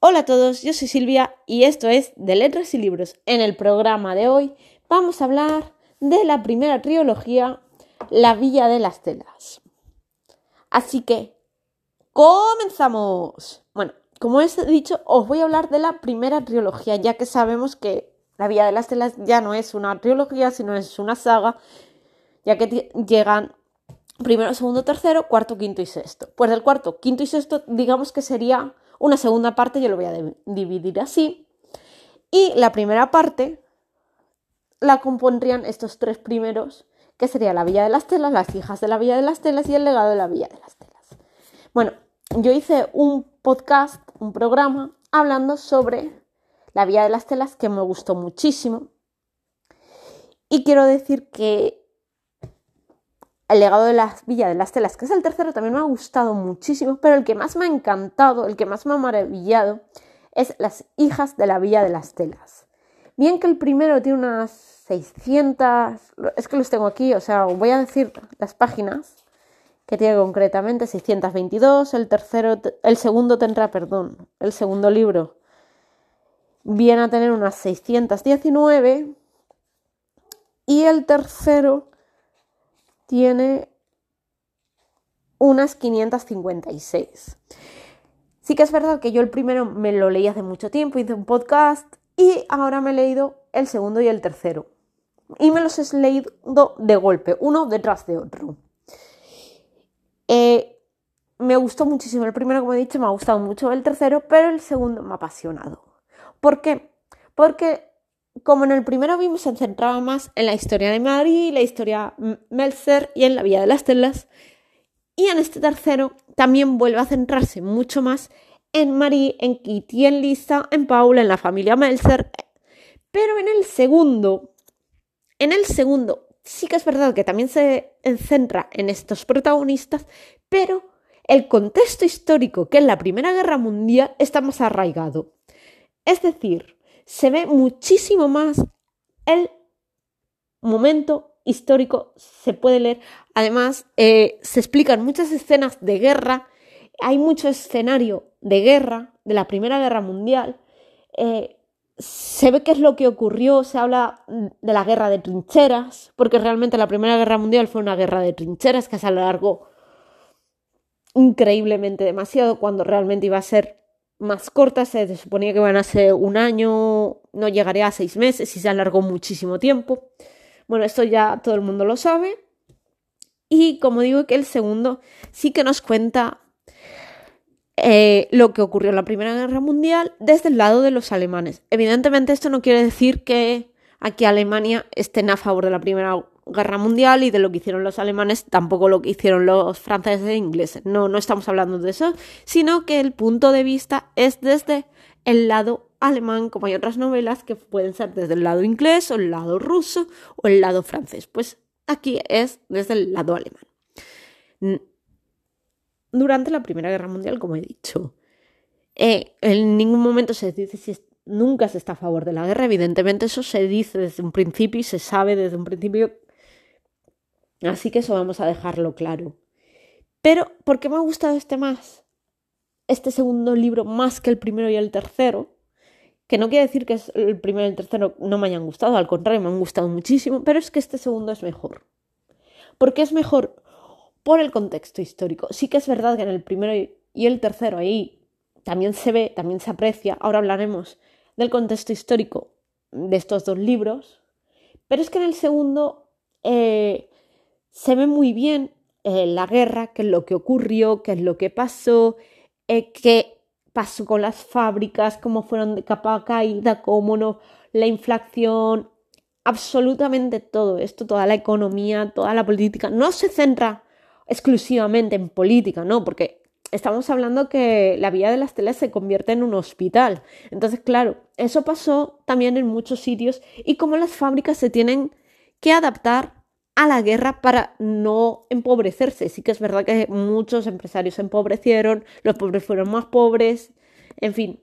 Hola 0.00 0.20
a 0.20 0.24
todos, 0.24 0.62
yo 0.62 0.72
soy 0.74 0.86
Silvia 0.86 1.34
y 1.44 1.64
esto 1.64 1.88
es 1.88 2.12
de 2.14 2.36
Letras 2.36 2.72
y 2.72 2.78
Libros. 2.78 3.16
En 3.26 3.40
el 3.40 3.56
programa 3.56 4.14
de 4.14 4.28
hoy 4.28 4.54
vamos 4.88 5.20
a 5.20 5.24
hablar 5.24 5.72
de 5.98 6.22
la 6.24 6.44
primera 6.44 6.80
trilogía, 6.80 7.60
La 8.08 8.36
Villa 8.36 8.68
de 8.68 8.78
las 8.78 9.02
Telas. 9.02 9.60
Así 10.70 11.00
que, 11.00 11.36
comenzamos. 12.12 13.64
Bueno, 13.74 13.92
como 14.20 14.40
he 14.40 14.46
dicho, 14.68 15.00
os 15.04 15.26
voy 15.26 15.40
a 15.40 15.44
hablar 15.44 15.68
de 15.68 15.80
la 15.80 16.00
primera 16.00 16.44
trilogía, 16.44 16.94
ya 16.94 17.14
que 17.14 17.26
sabemos 17.26 17.74
que 17.74 18.14
La 18.36 18.46
Villa 18.46 18.66
de 18.66 18.72
las 18.72 18.86
Telas 18.86 19.14
ya 19.16 19.40
no 19.40 19.52
es 19.52 19.74
una 19.74 20.00
trilogía, 20.00 20.52
sino 20.52 20.76
es 20.76 21.00
una 21.00 21.16
saga, 21.16 21.58
ya 22.44 22.56
que 22.56 22.88
llegan 23.04 23.52
primero, 24.22 24.54
segundo, 24.54 24.84
tercero, 24.84 25.26
cuarto, 25.26 25.58
quinto 25.58 25.82
y 25.82 25.86
sexto. 25.86 26.28
Pues 26.36 26.50
del 26.50 26.62
cuarto, 26.62 27.00
quinto 27.00 27.24
y 27.24 27.26
sexto, 27.26 27.64
digamos 27.66 28.12
que 28.12 28.22
sería 28.22 28.76
una 28.98 29.16
segunda 29.16 29.54
parte 29.54 29.80
yo 29.80 29.88
lo 29.88 29.96
voy 29.96 30.06
a 30.06 30.32
dividir 30.46 31.00
así. 31.00 31.46
Y 32.30 32.52
la 32.56 32.72
primera 32.72 33.10
parte 33.10 33.62
la 34.80 35.00
compondrían 35.00 35.64
estos 35.64 35.98
tres 35.98 36.18
primeros, 36.18 36.86
que 37.16 37.28
sería 37.28 37.52
la 37.52 37.64
Villa 37.64 37.82
de 37.84 37.88
las 37.88 38.06
Telas, 38.06 38.32
las 38.32 38.54
hijas 38.54 38.80
de 38.80 38.88
la 38.88 38.98
Villa 38.98 39.16
de 39.16 39.22
las 39.22 39.40
Telas 39.40 39.68
y 39.68 39.74
el 39.74 39.84
legado 39.84 40.10
de 40.10 40.16
la 40.16 40.26
Villa 40.26 40.48
de 40.48 40.58
las 40.58 40.76
Telas. 40.76 41.08
Bueno, 41.72 41.92
yo 42.36 42.52
hice 42.52 42.88
un 42.92 43.24
podcast, 43.42 44.02
un 44.18 44.32
programa, 44.32 44.96
hablando 45.10 45.56
sobre 45.56 46.22
la 46.74 46.84
Villa 46.84 47.02
de 47.02 47.08
las 47.08 47.26
Telas 47.26 47.56
que 47.56 47.68
me 47.68 47.80
gustó 47.80 48.14
muchísimo. 48.14 48.88
Y 50.48 50.64
quiero 50.64 50.84
decir 50.84 51.28
que 51.30 51.77
el 53.48 53.60
legado 53.60 53.84
de 53.84 53.94
la 53.94 54.14
Villa 54.26 54.48
de 54.48 54.54
las 54.54 54.72
Telas, 54.72 54.96
que 54.96 55.06
es 55.06 55.10
el 55.10 55.22
tercero, 55.22 55.52
también 55.52 55.74
me 55.74 55.80
ha 55.80 55.84
gustado 55.84 56.34
muchísimo, 56.34 56.96
pero 56.96 57.14
el 57.14 57.24
que 57.24 57.34
más 57.34 57.56
me 57.56 57.64
ha 57.64 57.68
encantado, 57.68 58.46
el 58.46 58.56
que 58.56 58.66
más 58.66 58.86
me 58.86 58.94
ha 58.94 58.98
maravillado, 58.98 59.80
es 60.32 60.54
Las 60.58 60.84
hijas 60.96 61.36
de 61.36 61.46
la 61.46 61.58
Villa 61.58 61.82
de 61.82 61.88
las 61.88 62.14
Telas. 62.14 62.66
Bien 63.16 63.40
que 63.40 63.46
el 63.46 63.58
primero 63.58 64.00
tiene 64.02 64.18
unas 64.18 64.50
600, 64.50 66.00
es 66.36 66.48
que 66.48 66.56
los 66.56 66.70
tengo 66.70 66.86
aquí, 66.86 67.14
o 67.14 67.20
sea, 67.20 67.44
voy 67.44 67.70
a 67.70 67.78
decir 67.78 68.12
las 68.38 68.54
páginas 68.54 69.24
que 69.86 69.96
tiene 69.96 70.16
concretamente 70.16 70.86
622, 70.86 71.94
el 71.94 72.08
tercero, 72.08 72.60
el 72.82 72.96
segundo 72.96 73.38
tendrá, 73.38 73.70
perdón, 73.70 74.28
el 74.38 74.52
segundo 74.52 74.90
libro 74.90 75.38
viene 76.62 77.02
a 77.02 77.08
tener 77.08 77.32
unas 77.32 77.54
619 77.54 79.14
y 80.66 80.84
el 80.84 81.06
tercero 81.06 81.88
tiene 83.08 83.70
unas 85.38 85.74
556. 85.76 87.38
Sí 88.42 88.54
que 88.54 88.62
es 88.62 88.70
verdad 88.70 89.00
que 89.00 89.12
yo 89.12 89.22
el 89.22 89.30
primero 89.30 89.64
me 89.64 89.92
lo 89.92 90.10
leí 90.10 90.28
hace 90.28 90.42
mucho 90.42 90.70
tiempo, 90.70 90.98
hice 90.98 91.14
un 91.14 91.24
podcast 91.24 91.96
y 92.16 92.44
ahora 92.48 92.80
me 92.80 92.90
he 92.90 92.94
leído 92.94 93.42
el 93.52 93.66
segundo 93.66 94.00
y 94.02 94.08
el 94.08 94.20
tercero. 94.20 94.66
Y 95.38 95.50
me 95.50 95.60
los 95.62 95.78
he 95.78 95.96
leído 95.96 96.32
de 96.78 96.96
golpe, 96.96 97.36
uno 97.40 97.66
detrás 97.66 98.06
de 98.06 98.18
otro. 98.18 98.56
Eh, 100.28 100.78
me 101.38 101.56
gustó 101.56 101.86
muchísimo 101.86 102.26
el 102.26 102.34
primero, 102.34 102.60
como 102.60 102.74
he 102.74 102.78
dicho, 102.78 102.98
me 102.98 103.06
ha 103.06 103.10
gustado 103.10 103.38
mucho 103.38 103.72
el 103.72 103.82
tercero, 103.82 104.20
pero 104.28 104.50
el 104.50 104.60
segundo 104.60 105.02
me 105.02 105.12
ha 105.12 105.16
apasionado. 105.16 105.82
¿Por 106.40 106.60
qué? 106.60 106.92
Porque 107.34 107.87
como 108.40 108.64
en 108.64 108.72
el 108.72 108.84
primero 108.84 109.16
vimos, 109.18 109.42
se 109.42 109.56
centraba 109.56 110.00
más 110.00 110.30
en 110.34 110.46
la 110.46 110.54
historia 110.54 110.90
de 110.90 111.00
Marie, 111.00 111.52
la 111.52 111.60
historia 111.60 112.14
Melzer 112.50 113.10
y 113.14 113.24
en 113.24 113.34
la 113.34 113.42
vida 113.42 113.60
de 113.60 113.66
las 113.66 113.84
telas. 113.84 114.28
Y 115.16 115.26
en 115.26 115.38
este 115.38 115.60
tercero 115.60 116.12
también 116.36 116.78
vuelve 116.78 116.98
a 116.98 117.06
centrarse 117.06 117.60
mucho 117.60 118.02
más 118.02 118.30
en 118.72 118.92
Marie, 118.92 119.36
en 119.40 119.58
Kitty, 119.62 120.06
en 120.06 120.20
Lisa, 120.20 120.68
en 120.70 120.86
Paula, 120.86 121.22
en 121.22 121.28
la 121.28 121.36
familia 121.36 121.76
Melzer. 121.76 122.30
Pero 123.10 123.38
en 123.38 123.48
el 123.48 123.64
segundo, 123.64 124.54
en 125.38 125.52
el 125.52 125.64
segundo, 125.64 126.28
sí 126.44 126.66
que 126.66 126.76
es 126.76 126.84
verdad 126.84 127.14
que 127.14 127.24
también 127.24 127.48
se 127.48 127.94
centra 128.18 128.68
en 128.72 128.90
estos 128.90 129.24
protagonistas, 129.24 130.06
pero 130.48 130.82
el 131.24 131.48
contexto 131.48 132.04
histórico, 132.04 132.68
que 132.68 132.78
es 132.78 132.84
la 132.84 132.98
Primera 132.98 133.32
Guerra 133.32 133.58
Mundial, 133.58 134.14
está 134.18 134.40
más 134.40 134.60
arraigado. 134.60 135.34
Es 136.04 136.22
decir, 136.22 136.77
se 137.08 137.30
ve 137.30 137.46
muchísimo 137.46 138.28
más 138.28 138.62
el 139.24 139.50
momento 140.60 141.36
histórico, 141.42 142.12
se 142.16 142.52
puede 142.52 142.80
leer. 142.80 143.00
Además, 143.34 143.86
eh, 143.96 144.38
se 144.42 144.60
explican 144.60 145.02
muchas 145.02 145.32
escenas 145.32 145.78
de 145.80 145.98
guerra, 146.00 146.48
hay 147.00 147.16
mucho 147.16 147.48
escenario 147.48 148.34
de 148.42 148.60
guerra, 148.60 149.14
de 149.24 149.32
la 149.32 149.48
Primera 149.48 149.78
Guerra 149.78 150.02
Mundial. 150.02 150.60
Eh, 151.16 151.56
se 151.96 152.50
ve 152.50 152.62
qué 152.62 152.72
es 152.72 152.78
lo 152.78 152.94
que 152.94 153.08
ocurrió, 153.08 153.64
se 153.64 153.78
habla 153.78 154.22
de 154.26 154.72
la 154.74 154.84
guerra 154.84 155.08
de 155.08 155.18
trincheras, 155.18 156.12
porque 156.14 156.38
realmente 156.38 156.76
la 156.76 156.88
Primera 156.88 157.16
Guerra 157.16 157.38
Mundial 157.38 157.68
fue 157.68 157.80
una 157.80 157.96
guerra 157.96 158.20
de 158.20 158.34
trincheras 158.34 158.86
que 158.86 158.98
se 158.98 159.06
alargó 159.06 159.66
increíblemente 161.14 162.04
demasiado 162.04 162.58
cuando 162.58 162.84
realmente 162.84 163.24
iba 163.24 163.38
a 163.38 163.42
ser 163.42 163.78
más 164.18 164.50
cortas, 164.50 164.88
se 164.88 165.16
suponía 165.16 165.52
que 165.52 165.58
iban 165.58 165.76
a 165.76 165.82
ser 165.82 166.12
un 166.12 166.36
año, 166.36 167.18
no 167.32 167.48
llegaría 167.48 167.86
a 167.86 167.92
seis 167.92 168.16
meses 168.16 168.56
y 168.56 168.60
se 168.60 168.68
alargó 168.68 169.00
muchísimo 169.00 169.58
tiempo. 169.58 170.10
Bueno, 170.66 170.84
esto 170.84 171.02
ya 171.02 171.40
todo 171.42 171.54
el 171.54 171.60
mundo 171.60 171.84
lo 171.84 171.96
sabe. 171.96 172.38
Y 173.48 173.78
como 173.78 174.02
digo 174.02 174.26
que 174.26 174.34
el 174.34 174.44
segundo 174.44 175.00
sí 175.32 175.52
que 175.52 175.64
nos 175.64 175.80
cuenta 175.80 176.40
eh, 177.76 178.28
lo 178.32 178.52
que 178.52 178.60
ocurrió 178.60 178.90
en 178.90 178.96
la 178.96 179.04
Primera 179.04 179.34
Guerra 179.34 179.60
Mundial 179.60 180.12
desde 180.18 180.48
el 180.48 180.58
lado 180.58 180.82
de 180.82 180.90
los 180.90 181.12
alemanes. 181.12 181.62
Evidentemente 181.70 182.32
esto 182.32 182.50
no 182.50 182.60
quiere 182.60 182.82
decir 182.82 183.24
que 183.24 183.72
aquí 184.00 184.24
Alemania 184.24 184.86
estén 184.94 185.30
a 185.30 185.36
favor 185.36 185.64
de 185.64 185.70
la 185.70 185.80
Primera 185.80 186.16
Guerra 186.52 186.78
Mundial 186.78 187.22
y 187.22 187.30
de 187.30 187.38
lo 187.38 187.50
que 187.50 187.58
hicieron 187.58 187.84
los 187.84 187.98
alemanes, 187.98 188.44
tampoco 188.44 188.88
lo 188.88 189.02
que 189.02 189.10
hicieron 189.10 189.46
los 189.46 189.78
franceses 189.78 190.26
e 190.26 190.36
ingleses. 190.36 190.84
No, 190.84 191.08
no 191.08 191.18
estamos 191.18 191.48
hablando 191.48 191.78
de 191.78 191.90
eso, 191.90 192.14
sino 192.44 192.86
que 192.86 193.00
el 193.00 193.12
punto 193.12 193.52
de 193.52 193.64
vista 193.64 194.10
es 194.16 194.40
desde 194.40 194.86
el 195.24 195.48
lado 195.48 195.90
alemán, 196.00 196.48
como 196.50 196.66
hay 196.66 196.74
otras 196.74 196.96
novelas 196.96 197.44
que 197.44 197.56
pueden 197.56 197.94
ser 197.94 198.14
desde 198.14 198.34
el 198.34 198.44
lado 198.44 198.62
inglés 198.62 199.10
o 199.10 199.16
el 199.16 199.30
lado 199.30 199.58
ruso 199.58 200.06
o 200.36 200.48
el 200.48 200.60
lado 200.60 200.82
francés. 200.82 201.26
Pues 201.26 201.58
aquí 201.86 202.20
es 202.28 202.60
desde 202.68 202.94
el 202.94 203.12
lado 203.12 203.34
alemán. 203.34 204.82
Durante 206.12 206.50
la 206.50 206.62
Primera 206.62 206.90
Guerra 206.90 207.08
Mundial, 207.08 207.38
como 207.38 207.56
he 207.56 207.60
dicho, 207.60 208.14
eh, 208.94 209.36
en 209.40 209.76
ningún 209.76 210.00
momento 210.00 210.34
se 210.34 210.52
dice 210.52 210.76
si 210.76 210.96
nunca 211.28 211.68
se 211.68 211.78
está 211.78 211.92
a 211.92 211.96
favor 211.96 212.24
de 212.24 212.32
la 212.32 212.46
guerra. 212.46 212.64
Evidentemente 212.64 213.26
eso 213.26 213.42
se 213.42 213.68
dice 213.68 213.98
desde 213.98 214.22
un 214.22 214.32
principio 214.32 214.80
y 214.80 214.84
se 214.84 214.98
sabe 214.98 215.36
desde 215.36 215.56
un 215.56 215.64
principio 215.64 216.12
Así 217.62 217.90
que 217.90 218.00
eso 218.00 218.14
vamos 218.14 218.40
a 218.40 218.46
dejarlo 218.46 218.94
claro. 218.94 219.36
Pero, 220.22 220.52
¿por 220.64 220.80
qué 220.80 220.88
me 220.88 220.96
ha 220.96 221.00
gustado 221.00 221.36
este 221.36 221.56
más? 221.56 222.04
Este 222.86 223.10
segundo 223.10 223.54
libro 223.54 223.84
más 223.84 224.20
que 224.20 224.30
el 224.30 224.38
primero 224.38 224.70
y 224.70 224.76
el 224.76 224.90
tercero. 224.90 225.56
Que 226.26 226.38
no 226.38 226.48
quiere 226.48 226.66
decir 226.66 226.84
que 226.84 227.00
el 227.14 227.40
primero 227.40 227.66
y 227.66 227.70
el 227.70 227.76
tercero 227.76 228.14
no 228.18 228.36
me 228.38 228.48
hayan 228.48 228.64
gustado, 228.66 228.96
al 228.96 229.06
contrario, 229.06 229.40
me 229.40 229.48
han 229.48 229.58
gustado 229.58 229.88
muchísimo, 229.88 230.44
pero 230.44 230.58
es 230.58 230.70
que 230.70 230.78
este 230.78 230.98
segundo 230.98 231.32
es 231.32 231.42
mejor. 231.42 231.86
¿Por 232.76 232.92
qué 232.92 233.02
es 233.02 233.12
mejor? 233.12 233.62
Por 234.22 234.40
el 234.40 234.50
contexto 234.50 235.00
histórico. 235.00 235.48
Sí 235.50 235.68
que 235.68 235.78
es 235.78 235.88
verdad 235.88 236.16
que 236.16 236.24
en 236.24 236.28
el 236.28 236.42
primero 236.42 236.74
y 237.14 237.26
el 237.26 237.40
tercero 237.40 237.78
ahí 237.78 238.18
también 238.62 238.92
se 238.92 239.12
ve, 239.12 239.32
también 239.34 239.60
se 239.60 239.70
aprecia, 239.70 240.18
ahora 240.20 240.38
hablaremos 240.38 240.98
del 241.38 241.48
contexto 241.48 241.90
histórico 241.92 242.52
de 242.90 243.16
estos 243.16 243.46
dos 243.46 243.56
libros, 243.56 244.20
pero 244.88 245.00
es 245.00 245.08
que 245.08 245.16
en 245.16 245.24
el 245.24 245.32
segundo 245.32 246.10
eh, 246.42 247.08
se 247.78 247.94
ve 247.94 248.08
muy 248.08 248.32
bien 248.32 248.72
eh, 249.04 249.24
la 249.26 249.46
guerra, 249.46 249.88
qué 249.88 250.02
es 250.02 250.08
lo 250.08 250.24
que 250.26 250.34
ocurrió, 250.34 251.04
qué 251.04 251.12
es 251.12 251.20
lo 251.20 251.38
que 251.38 251.48
pasó, 251.48 252.16
eh, 252.66 252.90
qué 252.90 253.38
pasó 253.72 254.04
con 254.04 254.20
las 254.20 254.44
fábricas, 254.44 255.16
cómo 255.16 255.44
fueron 255.44 255.76
de 255.76 255.84
capa 255.84 256.24
caída, 256.24 256.82
cómo 256.82 257.16
no, 257.16 257.38
la 257.72 257.86
inflación, 257.86 258.90
absolutamente 259.44 260.40
todo 260.40 260.78
esto, 260.78 261.06
toda 261.06 261.24
la 261.28 261.34
economía, 261.34 262.10
toda 262.12 262.34
la 262.34 262.44
política, 262.44 262.90
no 262.90 263.12
se 263.12 263.28
centra 263.28 263.84
exclusivamente 264.26 265.14
en 265.14 265.28
política, 265.28 265.84
¿no? 265.84 266.04
Porque 266.04 266.42
estamos 266.72 267.08
hablando 267.10 267.48
que 267.48 267.96
la 268.00 268.10
vía 268.10 268.32
de 268.32 268.38
las 268.38 268.54
telas 268.54 268.76
se 268.76 268.90
convierte 268.90 269.30
en 269.30 269.44
un 269.44 269.54
hospital. 269.54 270.24
Entonces, 270.50 270.80
claro, 270.80 271.18
eso 271.36 271.62
pasó 271.62 272.18
también 272.24 272.56
en 272.56 272.66
muchos 272.66 272.98
sitios 272.98 273.40
y 273.64 273.76
cómo 273.76 273.96
las 273.96 274.10
fábricas 274.10 274.56
se 274.56 274.68
tienen 274.68 275.14
que 275.60 275.72
adaptar 275.72 276.37
a 276.78 276.86
la 276.86 277.02
guerra 277.02 277.40
para 277.40 277.74
no 277.80 278.46
empobrecerse. 278.50 279.28
Sí 279.28 279.42
que 279.42 279.50
es 279.50 279.58
verdad 279.58 279.84
que 279.84 280.06
muchos 280.08 280.68
empresarios 280.68 281.16
se 281.16 281.22
empobrecieron, 281.22 282.04
los 282.22 282.36
pobres 282.36 282.64
fueron 282.64 282.88
más 282.88 283.06
pobres, 283.06 283.72
en 284.20 284.32
fin. 284.32 284.60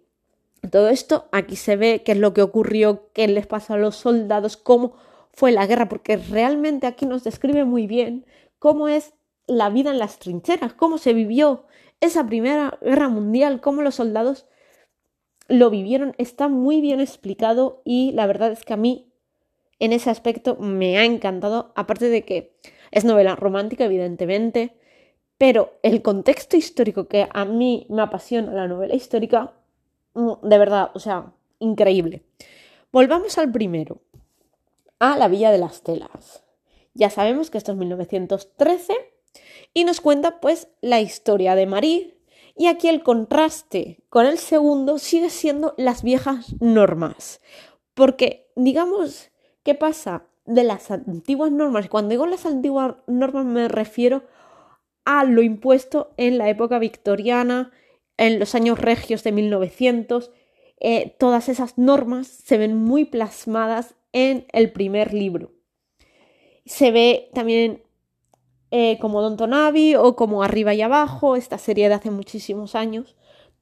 Todo 0.71 0.87
esto 0.87 1.27
aquí 1.33 1.57
se 1.57 1.75
ve 1.75 2.03
qué 2.05 2.13
es 2.13 2.17
lo 2.17 2.33
que 2.33 2.41
ocurrió, 2.41 3.09
qué 3.11 3.27
les 3.27 3.47
pasó 3.47 3.73
a 3.73 3.77
los 3.77 3.97
soldados, 3.97 4.55
cómo 4.55 4.95
fue 5.33 5.51
la 5.51 5.67
guerra, 5.67 5.89
porque 5.89 6.15
realmente 6.15 6.87
aquí 6.87 7.05
nos 7.05 7.25
describe 7.25 7.65
muy 7.65 7.85
bien 7.85 8.25
cómo 8.59 8.87
es 8.87 9.13
la 9.45 9.69
vida 9.69 9.91
en 9.91 9.99
las 9.99 10.17
trincheras, 10.17 10.73
cómo 10.73 10.97
se 10.97 11.13
vivió 11.13 11.65
esa 11.99 12.25
primera 12.25 12.79
guerra 12.81 13.09
mundial, 13.09 13.59
cómo 13.59 13.81
los 13.81 13.95
soldados 13.95 14.47
lo 15.49 15.69
vivieron, 15.69 16.15
está 16.17 16.47
muy 16.47 16.79
bien 16.79 17.01
explicado 17.01 17.81
y 17.83 18.13
la 18.13 18.25
verdad 18.25 18.53
es 18.53 18.63
que 18.63 18.73
a 18.73 18.77
mí 18.77 19.11
en 19.79 19.93
ese 19.93 20.09
aspecto 20.09 20.55
me 20.55 20.97
ha 20.97 21.05
encantado, 21.05 21.71
aparte 21.75 22.09
de 22.09 22.23
que 22.23 22.55
es 22.91 23.05
novela 23.05 23.35
romántica, 23.35 23.85
evidentemente, 23.85 24.75
pero 25.37 25.73
el 25.83 26.01
contexto 26.01 26.55
histórico 26.55 27.07
que 27.07 27.27
a 27.31 27.45
mí 27.45 27.85
me 27.89 28.01
apasiona 28.01 28.53
la 28.53 28.67
novela 28.67 28.95
histórica, 28.95 29.53
mm, 30.13 30.47
de 30.47 30.57
verdad, 30.57 30.91
o 30.93 30.99
sea, 30.99 31.33
increíble. 31.59 32.23
Volvamos 32.91 33.37
al 33.37 33.51
primero, 33.51 34.01
a 34.99 35.17
la 35.17 35.27
Villa 35.27 35.51
de 35.51 35.57
las 35.57 35.81
Telas. 35.81 36.43
Ya 36.93 37.09
sabemos 37.09 37.49
que 37.49 37.57
esto 37.57 37.73
es 37.73 37.77
1913 37.77 38.93
y 39.73 39.83
nos 39.83 39.99
cuenta 39.99 40.39
pues 40.39 40.69
la 40.79 41.01
historia 41.01 41.55
de 41.55 41.65
Marie 41.65 42.17
y 42.55 42.67
aquí 42.67 42.87
el 42.87 43.03
contraste 43.03 43.99
con 44.07 44.25
el 44.25 44.37
segundo 44.37 44.97
sigue 44.97 45.29
siendo 45.29 45.73
las 45.77 46.03
viejas 46.03 46.55
normas. 46.61 47.41
Porque 47.93 48.47
digamos, 48.55 49.29
¿qué 49.65 49.75
pasa? 49.75 50.27
De 50.45 50.63
las 50.63 50.91
antiguas 50.91 51.51
normas, 51.51 51.89
cuando 51.89 52.11
digo 52.11 52.27
las 52.27 52.45
antiguas 52.45 52.95
normas 53.07 53.45
me 53.45 53.67
refiero 53.67 54.23
a 55.03 55.25
lo 55.25 55.41
impuesto 55.41 56.13
en 56.17 56.37
la 56.37 56.49
época 56.49 56.77
victoriana, 56.77 57.71
en 58.17 58.39
los 58.39 58.53
años 58.55 58.79
regios 58.79 59.23
de 59.23 59.31
1900, 59.31 60.31
eh, 60.79 61.15
todas 61.19 61.49
esas 61.49 61.77
normas 61.77 62.27
se 62.27 62.57
ven 62.59 62.77
muy 62.77 63.05
plasmadas 63.05 63.95
en 64.13 64.45
el 64.53 64.71
primer 64.71 65.13
libro. 65.13 65.51
Se 66.65 66.91
ve 66.91 67.29
también 67.33 67.83
eh, 68.69 68.99
como 68.99 69.21
Don 69.21 69.35
Tonavi 69.35 69.95
o 69.95 70.15
como 70.15 70.43
Arriba 70.43 70.75
y 70.75 70.81
Abajo, 70.81 71.35
esta 71.35 71.57
serie 71.57 71.89
de 71.89 71.95
hace 71.95 72.11
muchísimos 72.11 72.75
años. 72.75 73.15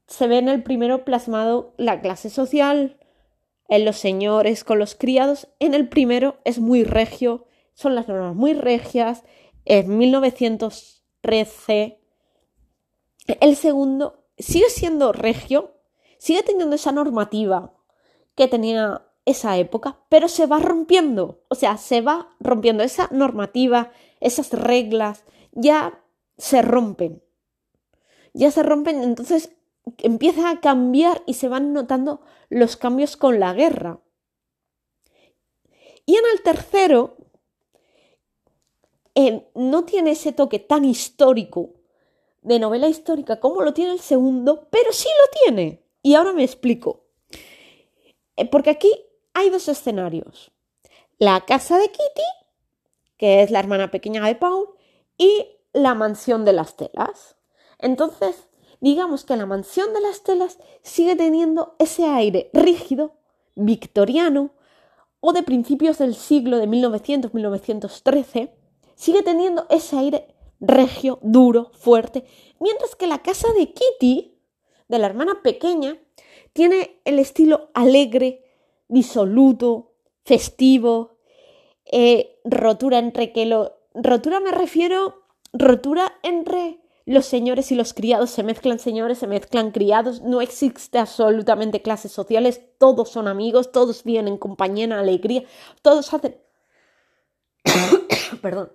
Se 0.08 0.28
ve 0.28 0.38
en 0.38 0.50
el 0.50 0.64
primero 0.64 1.06
plasmado 1.06 1.74
la 1.78 2.02
clase 2.02 2.30
social, 2.30 2.98
en 3.70 3.86
los 3.86 3.98
señores 3.98 4.64
con 4.64 4.80
los 4.80 4.96
criados. 4.96 5.48
En 5.60 5.74
el 5.74 5.90
primero 5.90 6.38
es 6.46 6.60
muy 6.60 6.84
regio, 6.84 7.46
son 7.74 7.96
las 7.96 8.08
normas 8.08 8.36
muy 8.36 8.54
regias. 8.54 9.24
En 9.66 9.98
1900 9.98 11.04
13. 11.24 12.00
El 13.40 13.56
segundo 13.56 14.26
sigue 14.38 14.70
siendo 14.70 15.14
regio, 15.14 15.78
sigue 16.18 16.44
teniendo 16.44 16.76
esa 16.76 16.92
normativa 16.92 17.74
que 18.36 18.50
tenía 18.50 19.08
esa 19.26 19.58
época, 19.58 20.00
pero 20.10 20.28
se 20.28 20.48
va 20.48 20.60
rompiendo, 20.60 21.46
o 21.48 21.56
sea, 21.56 21.78
se 21.78 22.02
va 22.02 22.36
rompiendo 22.42 22.84
esa 22.84 23.08
normativa, 23.12 23.94
esas 24.20 24.52
reglas, 24.52 25.24
ya 25.54 26.04
se 26.38 26.62
rompen. 26.62 27.24
Ya 28.34 28.52
se 28.52 28.64
rompen, 28.64 29.02
entonces 29.02 29.56
empieza 29.98 30.50
a 30.50 30.60
cambiar 30.60 31.24
y 31.26 31.34
se 31.36 31.48
van 31.48 31.74
notando 31.74 32.22
los 32.50 32.78
cambios 32.78 33.18
con 33.18 33.40
la 33.40 33.54
guerra. 33.54 34.00
Y 36.06 36.16
en 36.16 36.24
el 36.34 36.42
tercero 36.42 37.18
no 39.56 39.86
tiene 39.86 40.12
ese 40.12 40.32
toque 40.32 40.60
tan 40.60 40.86
histórico 40.86 41.72
de 42.42 42.60
novela 42.60 42.88
histórica 42.88 43.40
como 43.40 43.62
lo 43.62 43.74
tiene 43.74 43.94
el 43.94 44.00
segundo, 44.00 44.68
pero 44.70 44.92
sí 44.92 45.08
lo 45.08 45.40
tiene. 45.46 45.84
Y 46.02 46.16
ahora 46.16 46.34
me 46.34 46.44
explico. 46.44 47.06
Eh, 48.36 48.50
porque 48.50 48.72
aquí 48.72 48.92
hay 49.34 49.50
dos 49.50 49.68
escenarios. 49.68 50.52
La 51.20 51.46
casa 51.46 51.78
de 51.78 51.88
Kitty, 51.88 52.28
que 53.18 53.44
es 53.44 53.52
la 53.52 53.60
hermana 53.60 53.92
pequeña 53.92 54.26
de 54.26 54.36
Paul, 54.36 54.70
y 55.18 55.48
la 55.72 55.94
mansión 55.94 56.44
de 56.44 56.54
las 56.54 56.76
telas. 56.76 57.38
Entonces, 57.80 58.48
digamos 58.84 59.24
que 59.24 59.38
la 59.38 59.46
mansión 59.46 59.94
de 59.94 60.02
las 60.02 60.24
telas 60.24 60.60
sigue 60.82 61.16
teniendo 61.16 61.74
ese 61.80 62.04
aire 62.06 62.50
rígido, 62.52 63.14
victoriano, 63.56 64.52
o 65.22 65.32
de 65.32 65.42
principios 65.42 66.00
del 66.00 66.16
siglo 66.16 66.58
de 66.58 66.68
1900-1913, 66.68 68.52
sigue 68.96 69.24
teniendo 69.24 69.66
ese 69.70 69.98
aire 69.98 70.36
regio, 70.60 71.20
duro, 71.22 71.72
fuerte, 71.76 72.26
mientras 72.60 72.98
que 72.98 73.08
la 73.08 73.20
casa 73.20 73.48
de 73.54 73.72
Kitty, 73.72 74.38
de 74.90 75.00
la 75.00 75.08
hermana 75.08 75.42
pequeña, 75.42 75.98
tiene 76.52 77.00
el 77.06 77.20
estilo 77.20 77.70
alegre, 77.74 78.44
disoluto, 78.90 79.94
festivo, 80.26 81.20
eh, 81.86 82.38
rotura 82.44 83.00
entre 83.00 83.32
que 83.32 83.46
lo... 83.46 83.78
Rotura 83.94 84.42
me 84.42 84.52
refiero, 84.52 85.24
rotura 85.54 86.20
entre 86.22 86.83
los 87.06 87.26
señores 87.26 87.72
y 87.72 87.76
los 87.76 87.94
criados, 87.94 88.30
se 88.30 88.44
mezclan 88.44 88.80
señores, 88.80 89.18
se 89.18 89.28
mezclan 89.28 89.72
criados, 89.72 90.22
no 90.22 90.42
existe 90.42 91.00
absolutamente 91.00 91.82
clases 91.82 92.12
sociales, 92.12 92.62
todos 92.78 93.10
son 93.10 93.28
amigos, 93.28 93.72
todos 93.72 94.04
vienen 94.04 94.34
en 94.34 94.40
compañía, 94.40 94.86
alegría, 94.98 95.44
todos 95.82 96.14
hacen... 96.14 96.38
Perdón 98.42 98.72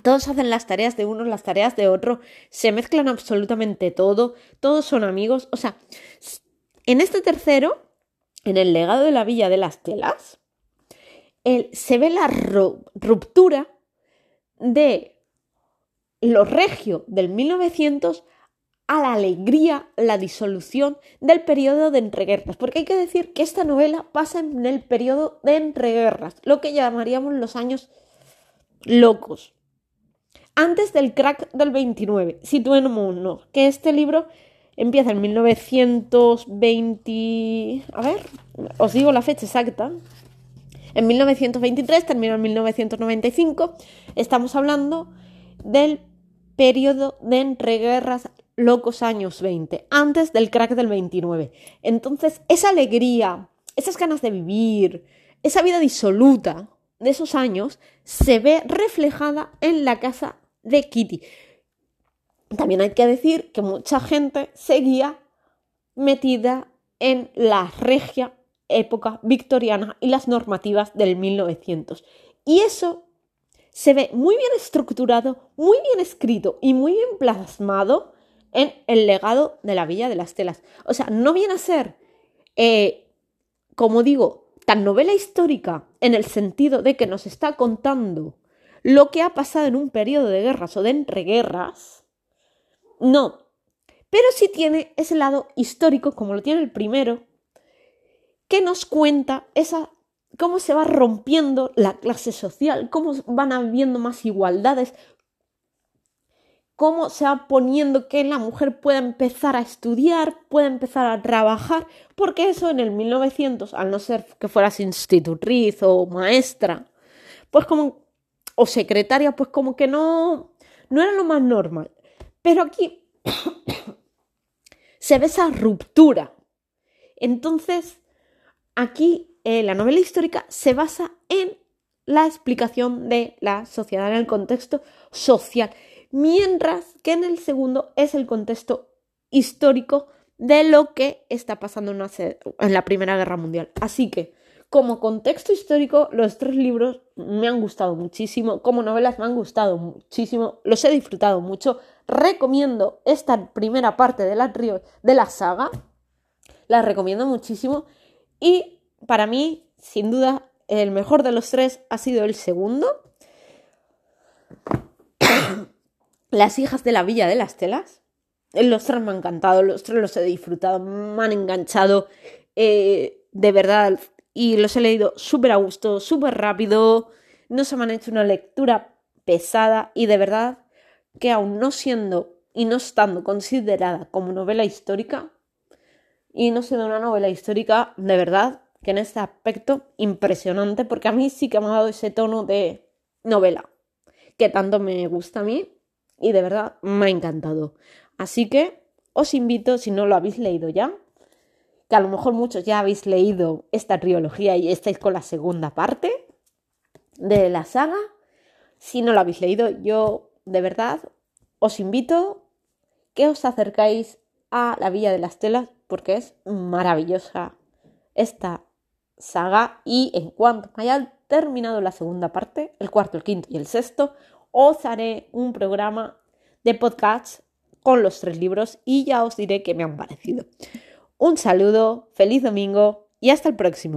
todos 0.00 0.26
hacen 0.28 0.48
las 0.48 0.66
tareas 0.66 0.96
de 0.96 1.04
uno, 1.04 1.24
las 1.24 1.42
tareas 1.42 1.76
de 1.76 1.88
otro, 1.88 2.20
se 2.48 2.72
mezclan 2.72 3.08
absolutamente 3.08 3.90
todo, 3.90 4.34
todos 4.60 4.86
son 4.86 5.04
amigos. 5.04 5.48
O 5.52 5.56
sea, 5.56 5.76
en 6.86 7.00
este 7.00 7.20
tercero, 7.20 7.82
en 8.44 8.56
el 8.56 8.72
legado 8.72 9.04
de 9.04 9.10
la 9.10 9.24
Villa 9.24 9.50
de 9.50 9.58
las 9.58 9.82
Telas, 9.82 10.38
se 11.44 11.98
ve 11.98 12.08
la 12.08 12.28
ruptura 12.94 13.68
de 14.58 15.11
lo 16.22 16.46
regio 16.46 17.04
del 17.08 17.28
1900 17.28 18.24
a 18.86 19.00
la 19.00 19.12
alegría, 19.12 19.88
la 19.96 20.16
disolución 20.16 20.96
del 21.20 21.42
periodo 21.42 21.90
de 21.90 21.98
entreguerras. 21.98 22.56
Porque 22.56 22.80
hay 22.80 22.84
que 22.86 22.96
decir 22.96 23.32
que 23.32 23.42
esta 23.42 23.64
novela 23.64 24.06
pasa 24.12 24.40
en 24.40 24.64
el 24.64 24.82
periodo 24.82 25.40
de 25.42 25.56
entreguerras, 25.56 26.36
lo 26.44 26.60
que 26.60 26.72
llamaríamos 26.72 27.34
los 27.34 27.56
años 27.56 27.90
locos 28.84 29.54
antes 30.54 30.92
del 30.92 31.14
crack 31.14 31.50
del 31.52 31.70
29. 31.70 32.40
Situémonos, 32.42 33.46
que 33.52 33.66
este 33.66 33.90
libro 33.92 34.26
empieza 34.76 35.12
en 35.12 35.20
1920... 35.20 37.82
A 37.92 38.02
ver, 38.02 38.20
os 38.78 38.92
digo 38.92 39.10
la 39.12 39.22
fecha 39.22 39.46
exacta. 39.46 39.92
En 40.94 41.06
1923, 41.06 42.04
termina 42.04 42.34
en 42.34 42.42
1995. 42.42 43.76
Estamos 44.14 44.54
hablando 44.56 45.08
del 45.64 46.00
periodo 46.56 47.18
de 47.20 47.40
entreguerras 47.40 48.28
locos 48.56 49.02
años 49.02 49.40
20, 49.40 49.86
antes 49.90 50.32
del 50.32 50.50
crack 50.50 50.74
del 50.74 50.88
29. 50.88 51.52
Entonces, 51.82 52.42
esa 52.48 52.70
alegría, 52.70 53.48
esas 53.76 53.96
ganas 53.96 54.20
de 54.22 54.30
vivir, 54.30 55.04
esa 55.42 55.62
vida 55.62 55.78
disoluta 55.78 56.68
de 56.98 57.10
esos 57.10 57.34
años 57.34 57.78
se 58.04 58.38
ve 58.38 58.62
reflejada 58.66 59.52
en 59.60 59.84
la 59.84 59.98
casa 59.98 60.36
de 60.62 60.88
Kitty. 60.88 61.22
También 62.56 62.80
hay 62.80 62.90
que 62.90 63.06
decir 63.06 63.50
que 63.52 63.62
mucha 63.62 63.98
gente 63.98 64.50
seguía 64.54 65.18
metida 65.94 66.68
en 66.98 67.30
la 67.34 67.72
regia 67.80 68.34
época 68.68 69.20
victoriana 69.22 69.96
y 70.00 70.08
las 70.08 70.28
normativas 70.28 70.94
del 70.94 71.16
1900. 71.16 72.04
Y 72.44 72.60
eso 72.60 73.06
se 73.72 73.94
ve 73.94 74.10
muy 74.12 74.36
bien 74.36 74.50
estructurado, 74.54 75.50
muy 75.56 75.78
bien 75.80 75.98
escrito 75.98 76.58
y 76.60 76.74
muy 76.74 76.92
bien 76.92 77.08
plasmado 77.18 78.12
en 78.52 78.74
el 78.86 79.06
legado 79.06 79.58
de 79.62 79.74
la 79.74 79.86
Villa 79.86 80.10
de 80.10 80.14
las 80.14 80.34
Telas. 80.34 80.62
O 80.84 80.92
sea, 80.92 81.06
no 81.06 81.32
viene 81.32 81.54
a 81.54 81.58
ser, 81.58 81.96
eh, 82.54 83.10
como 83.74 84.02
digo, 84.02 84.52
tan 84.66 84.84
novela 84.84 85.14
histórica 85.14 85.84
en 86.00 86.14
el 86.14 86.26
sentido 86.26 86.82
de 86.82 86.96
que 86.96 87.06
nos 87.06 87.26
está 87.26 87.56
contando 87.56 88.36
lo 88.82 89.10
que 89.10 89.22
ha 89.22 89.32
pasado 89.32 89.66
en 89.66 89.76
un 89.76 89.88
periodo 89.88 90.28
de 90.28 90.42
guerras 90.42 90.76
o 90.76 90.82
de 90.82 90.90
entreguerras. 90.90 92.04
No, 93.00 93.38
pero 94.10 94.24
sí 94.34 94.50
tiene 94.52 94.92
ese 94.96 95.14
lado 95.14 95.48
histórico, 95.56 96.12
como 96.12 96.34
lo 96.34 96.42
tiene 96.42 96.60
el 96.60 96.70
primero, 96.70 97.22
que 98.48 98.60
nos 98.60 98.84
cuenta 98.84 99.46
esa 99.54 99.90
cómo 100.38 100.58
se 100.58 100.74
va 100.74 100.84
rompiendo 100.84 101.72
la 101.76 101.94
clase 101.94 102.32
social, 102.32 102.90
cómo 102.90 103.14
van 103.26 103.52
habiendo 103.52 103.98
más 103.98 104.24
igualdades, 104.24 104.94
cómo 106.76 107.10
se 107.10 107.24
va 107.24 107.46
poniendo 107.48 108.08
que 108.08 108.24
la 108.24 108.38
mujer 108.38 108.80
pueda 108.80 108.98
empezar 108.98 109.56
a 109.56 109.60
estudiar, 109.60 110.38
pueda 110.48 110.66
empezar 110.66 111.06
a 111.06 111.22
trabajar, 111.22 111.86
porque 112.14 112.48
eso 112.48 112.70
en 112.70 112.80
el 112.80 112.90
1900, 112.90 113.74
al 113.74 113.90
no 113.90 113.98
ser 113.98 114.26
que 114.38 114.48
fueras 114.48 114.80
institutriz 114.80 115.82
o 115.82 116.06
maestra, 116.06 116.86
pues 117.50 117.66
como 117.66 118.02
o 118.54 118.66
secretaria, 118.66 119.32
pues 119.32 119.50
como 119.50 119.76
que 119.76 119.86
no, 119.86 120.54
no 120.88 121.02
era 121.02 121.12
lo 121.12 121.24
más 121.24 121.42
normal. 121.42 121.90
Pero 122.42 122.62
aquí 122.62 123.06
se 124.98 125.18
ve 125.18 125.26
esa 125.26 125.48
ruptura. 125.48 126.34
Entonces, 127.16 128.00
aquí 128.74 129.31
eh, 129.44 129.62
la 129.62 129.74
novela 129.74 129.98
histórica 129.98 130.44
se 130.48 130.74
basa 130.74 131.12
en 131.28 131.56
la 132.04 132.26
explicación 132.26 133.08
de 133.08 133.36
la 133.40 133.66
sociedad, 133.66 134.10
en 134.10 134.16
el 134.16 134.26
contexto 134.26 134.82
social, 135.10 135.70
mientras 136.10 136.96
que 137.02 137.12
en 137.12 137.24
el 137.24 137.38
segundo 137.38 137.92
es 137.96 138.14
el 138.14 138.26
contexto 138.26 138.90
histórico 139.30 140.06
de 140.38 140.64
lo 140.64 140.92
que 140.94 141.24
está 141.28 141.60
pasando 141.60 141.92
en 141.92 142.72
la 142.72 142.84
Primera 142.84 143.16
Guerra 143.16 143.36
Mundial. 143.36 143.70
Así 143.80 144.10
que, 144.10 144.34
como 144.68 145.00
contexto 145.00 145.52
histórico, 145.52 146.08
los 146.12 146.38
tres 146.38 146.56
libros 146.56 147.02
me 147.14 147.46
han 147.46 147.60
gustado 147.60 147.94
muchísimo, 147.94 148.62
como 148.62 148.82
novelas 148.82 149.18
me 149.18 149.24
han 149.24 149.34
gustado 149.34 149.76
muchísimo, 149.76 150.60
los 150.64 150.84
he 150.84 150.90
disfrutado 150.90 151.40
mucho. 151.40 151.78
Recomiendo 152.08 153.02
esta 153.04 153.52
primera 153.52 153.96
parte 153.96 154.24
de 154.24 154.34
la, 154.34 154.48
de 154.48 155.14
la 155.14 155.26
saga, 155.26 155.70
la 156.66 156.82
recomiendo 156.82 157.26
muchísimo 157.26 157.84
y 158.40 158.81
para 159.06 159.26
mí, 159.26 159.66
sin 159.78 160.10
duda, 160.10 160.48
el 160.68 160.90
mejor 160.90 161.22
de 161.22 161.32
los 161.32 161.50
tres 161.50 161.80
ha 161.90 161.98
sido 161.98 162.24
el 162.24 162.34
segundo. 162.34 163.02
Las 166.30 166.58
hijas 166.58 166.82
de 166.84 166.92
la 166.92 167.02
Villa 167.02 167.26
de 167.26 167.34
las 167.34 167.56
Telas 167.56 168.02
los 168.52 168.84
tres 168.84 169.00
me 169.00 169.10
han 169.10 169.18
encantado, 169.18 169.62
los 169.62 169.82
tres 169.82 169.98
los 170.00 170.16
he 170.16 170.22
disfrutado, 170.22 170.78
me 170.78 171.24
han 171.24 171.32
enganchado 171.32 172.08
eh, 172.54 173.24
de 173.32 173.52
verdad 173.52 173.98
y 174.34 174.56
los 174.56 174.76
he 174.76 174.80
leído 174.80 175.14
súper 175.16 175.52
a 175.52 175.56
gusto, 175.56 176.00
súper 176.00 176.36
rápido, 176.36 177.10
no 177.48 177.64
se 177.64 177.76
me 177.76 177.84
han 177.84 177.90
hecho 177.90 178.10
una 178.10 178.24
lectura 178.24 178.94
pesada 179.24 179.90
y 179.94 180.06
de 180.06 180.18
verdad 180.18 180.58
que 181.18 181.30
aún 181.30 181.58
no 181.58 181.70
siendo 181.70 182.34
y 182.54 182.66
no 182.66 182.76
estando 182.76 183.24
considerada 183.24 184.08
como 184.10 184.32
novela 184.32 184.64
histórica 184.64 185.30
y 186.34 186.50
no 186.50 186.62
siendo 186.62 186.86
una 186.86 186.98
novela 186.98 187.28
histórica, 187.28 187.94
de 187.96 188.16
verdad 188.16 188.60
que 188.82 188.90
en 188.90 188.98
este 188.98 189.20
aspecto 189.20 189.82
impresionante 189.96 190.84
porque 190.84 191.08
a 191.08 191.12
mí 191.12 191.30
sí 191.30 191.48
que 191.48 191.60
me 191.60 191.66
ha 191.66 191.70
dado 191.70 191.88
ese 191.88 192.10
tono 192.10 192.44
de 192.44 192.88
novela 193.22 193.70
que 194.36 194.48
tanto 194.48 194.80
me 194.80 195.06
gusta 195.06 195.40
a 195.40 195.44
mí 195.44 195.78
y 196.18 196.32
de 196.32 196.42
verdad 196.42 196.76
me 196.82 197.06
ha 197.06 197.08
encantado. 197.10 197.74
Así 198.18 198.48
que 198.48 198.82
os 199.12 199.34
invito, 199.34 199.78
si 199.78 199.90
no 199.90 200.06
lo 200.06 200.14
habéis 200.14 200.38
leído 200.38 200.68
ya, 200.68 200.94
que 201.88 201.96
a 201.96 202.00
lo 202.00 202.08
mejor 202.08 202.32
muchos 202.32 202.64
ya 202.64 202.78
habéis 202.78 203.06
leído 203.06 203.66
esta 203.72 204.00
trilogía 204.00 204.56
y 204.56 204.70
estáis 204.70 204.98
con 204.98 205.12
la 205.12 205.22
segunda 205.22 205.74
parte 205.74 206.10
de 207.18 207.50
la 207.50 207.64
saga. 207.64 207.98
Si 208.78 209.02
no 209.02 209.12
lo 209.12 209.20
habéis 209.20 209.40
leído, 209.40 209.68
yo 209.68 210.30
de 210.44 210.60
verdad 210.60 211.00
os 211.58 211.78
invito 211.80 212.48
que 213.14 213.28
os 213.28 213.44
acercáis 213.44 214.18
a 214.50 214.76
la 214.80 214.90
Villa 214.90 215.12
de 215.12 215.18
las 215.18 215.38
Telas 215.38 215.68
porque 215.86 216.14
es 216.14 216.34
maravillosa 216.44 217.54
esta 218.14 218.64
saga 219.22 219.80
y 219.84 220.10
en 220.14 220.30
cuanto 220.30 220.70
haya 220.74 221.12
terminado 221.28 221.80
la 221.80 221.92
segunda 221.92 222.32
parte, 222.32 222.74
el 222.78 222.90
cuarto, 222.90 223.16
el 223.16 223.22
quinto 223.22 223.48
y 223.50 223.56
el 223.56 223.66
sexto, 223.66 224.14
os 224.50 224.84
haré 224.84 225.28
un 225.32 225.52
programa 225.52 226.18
de 226.64 226.74
podcast 226.74 227.40
con 227.82 228.02
los 228.02 228.20
tres 228.20 228.38
libros 228.38 228.78
y 228.84 229.04
ya 229.04 229.24
os 229.24 229.36
diré 229.36 229.62
qué 229.62 229.74
me 229.74 229.84
han 229.84 229.96
parecido. 229.96 230.44
Un 231.18 231.36
saludo, 231.36 232.10
feliz 232.14 232.42
domingo 232.42 233.08
y 233.20 233.30
hasta 233.30 233.48
el 233.48 233.56
próximo. 233.56 233.90